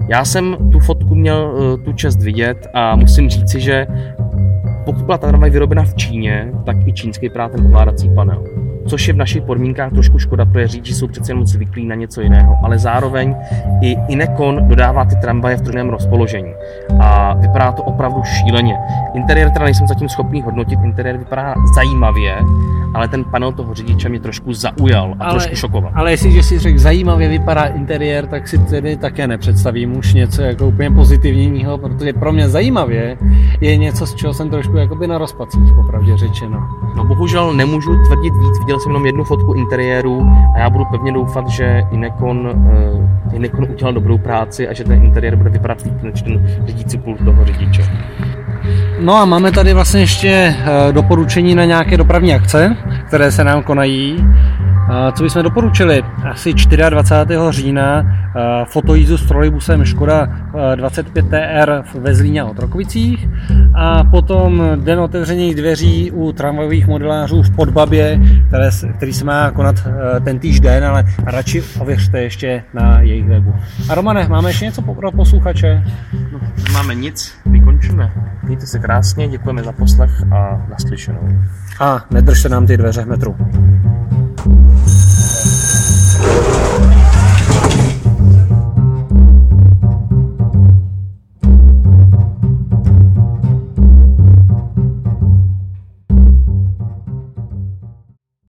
Já 0.08 0.26
jsem 0.26 0.58
tu 0.72 0.80
fotku 0.80 1.16
měl 1.16 1.56
eh, 1.58 1.78
tu 1.84 1.94
čest 1.94 2.22
vidět 2.22 2.68
a 2.74 2.96
musím 2.96 3.30
říci, 3.30 3.62
že 3.62 3.88
pokud 4.86 5.06
byla 5.06 5.18
ta 5.18 5.28
tramvaj 5.28 5.50
vyrobena 5.50 5.84
v 5.84 5.96
Číně, 5.96 6.52
tak 6.66 6.78
i 6.86 6.94
čínský 6.94 7.30
právě 7.30 7.58
ten 7.58 7.66
ovládací 7.66 8.10
panel 8.10 8.44
což 8.88 9.08
je 9.08 9.14
v 9.14 9.18
našich 9.18 9.44
podmínkách 9.44 9.92
trošku 9.92 10.20
škoda, 10.20 10.46
protože 10.46 10.68
řidiči 10.68 10.94
jsou 10.94 11.08
přece 11.08 11.32
jen 11.32 11.38
moc 11.38 11.48
zvyklí 11.48 11.86
na 11.86 11.96
něco 11.96 12.22
jiného, 12.22 12.58
ale 12.64 12.80
zároveň 12.80 13.36
i 13.82 13.98
Inekon 14.08 14.68
dodává 14.68 15.06
ty 15.06 15.16
tramvaje 15.16 15.58
v 15.58 15.62
druhém 15.62 15.90
rozpoložení 15.90 16.54
a 17.00 17.34
vypadá 17.34 17.72
to 17.72 17.84
opravdu 17.84 18.24
šíleně. 18.24 18.78
Interiér 19.14 19.50
teda 19.50 19.66
nejsem 19.66 19.88
zatím 19.88 20.10
schopný 20.10 20.42
hodnotit, 20.42 20.80
interiér 20.84 21.18
vypadá 21.18 21.56
zajímavě, 21.76 22.36
ale 22.94 23.08
ten 23.08 23.24
panel 23.24 23.52
toho 23.52 23.74
řidiče 23.74 24.10
mě 24.10 24.20
trošku 24.20 24.54
zaujal 24.54 25.16
a 25.20 25.24
ale, 25.24 25.34
trošku 25.34 25.56
šokoval. 25.56 25.92
Ale 25.96 26.12
jestliže 26.12 26.44
si 26.44 26.60
řekl 26.60 26.80
zajímavě 26.80 27.30
vypadá 27.30 27.64
interiér, 27.66 28.28
tak 28.28 28.48
si 28.48 28.58
tedy 28.58 28.98
také 28.98 29.28
nepředstavím 29.28 29.98
už 29.98 30.14
něco 30.14 30.42
jako 30.42 30.68
úplně 30.68 30.92
pozitivního, 30.92 31.78
protože 31.78 32.14
pro 32.14 32.32
mě 32.32 32.50
zajímavě 32.50 33.18
je 33.62 33.78
něco, 33.78 34.08
z 34.08 34.16
čeho 34.16 34.34
jsem 34.34 34.50
trošku 34.50 34.75
jakoby 34.80 35.08
na 35.08 35.18
rozpacích, 35.18 35.74
popravdě 35.76 36.18
řečeno. 36.18 36.68
No 36.96 37.06
bohužel 37.06 37.54
nemůžu 37.54 38.04
tvrdit 38.06 38.34
víc, 38.34 38.60
viděl 38.60 38.80
jsem 38.80 38.90
jenom 38.90 39.06
jednu 39.06 39.24
fotku 39.24 39.54
interiéru 39.54 40.28
a 40.56 40.60
já 40.60 40.70
budu 40.70 40.86
pevně 40.86 41.12
doufat, 41.12 41.48
že 41.48 41.84
Inekon, 41.92 42.48
uh, 42.48 43.36
Inekon 43.36 43.68
udělal 43.70 43.94
dobrou 43.94 44.18
práci 44.18 44.68
a 44.68 44.74
že 44.74 44.84
ten 44.84 45.04
interiér 45.04 45.36
bude 45.36 45.50
vypadat 45.50 45.82
líp 45.82 46.04
než 46.04 46.22
ten 46.22 46.48
řídící 46.66 46.98
pult 46.98 47.26
toho 47.26 47.46
řidiče. 47.46 47.84
No 49.00 49.16
a 49.16 49.26
máme 49.26 49.52
tady 49.52 49.74
vlastně 49.74 50.00
ještě 50.00 50.56
uh, 50.60 50.94
doporučení 50.94 51.56
na 51.56 51.66
nějaké 51.66 51.98
dopravní 51.98 52.34
akce, 52.34 52.78
které 53.08 53.32
se 53.32 53.44
nám 53.44 53.64
konají. 53.64 54.26
Co 55.14 55.24
bychom 55.24 55.44
doporučili? 55.44 56.04
Asi 56.32 56.54
24. 56.90 57.40
října 57.50 58.18
fotojízu 58.66 59.18
s 59.18 59.26
trolejbusem 59.26 59.86
Škoda 59.86 60.28
25TR 60.76 61.84
ve 62.00 62.16
Zlíně 62.16 62.42
a 62.42 62.46
Otrokovicích 62.46 63.30
a 63.74 64.04
potom 64.04 64.64
den 64.76 65.00
otevřených 65.00 65.56
dveří 65.56 66.12
u 66.12 66.32
tramvajových 66.32 66.88
modelářů 66.88 67.44
v 67.44 67.56
Podbabě, 67.56 68.20
které, 68.48 68.70
který 68.98 69.14
se 69.14 69.26
má 69.26 69.52
konat 69.52 69.88
ten 70.24 70.40
týž 70.40 70.60
den, 70.60 70.86
ale 70.86 71.04
radši 71.26 71.64
ověřte 71.80 72.22
ještě 72.22 72.64
na 72.74 73.00
jejich 73.00 73.30
webu. 73.30 73.56
A 73.90 73.96
Romane, 73.96 74.28
máme 74.28 74.50
ještě 74.50 74.66
něco 74.66 74.82
pro 74.82 75.12
posluchače? 75.12 75.84
No, 76.32 76.40
nemáme 76.68 76.96
nic, 76.96 77.36
my 77.46 77.62
končíme. 77.62 78.12
Mějte 78.44 78.66
se 78.66 78.80
krásně, 78.80 79.28
děkujeme 79.28 79.64
za 79.64 79.72
poslech 79.72 80.24
a 80.32 80.66
naslyšenou. 80.70 81.30
A 81.80 82.06
nedržte 82.12 82.50
nám 82.50 82.68
ty 82.68 82.78
dveře 82.78 83.04
v 83.04 83.08
metru. 83.08 83.36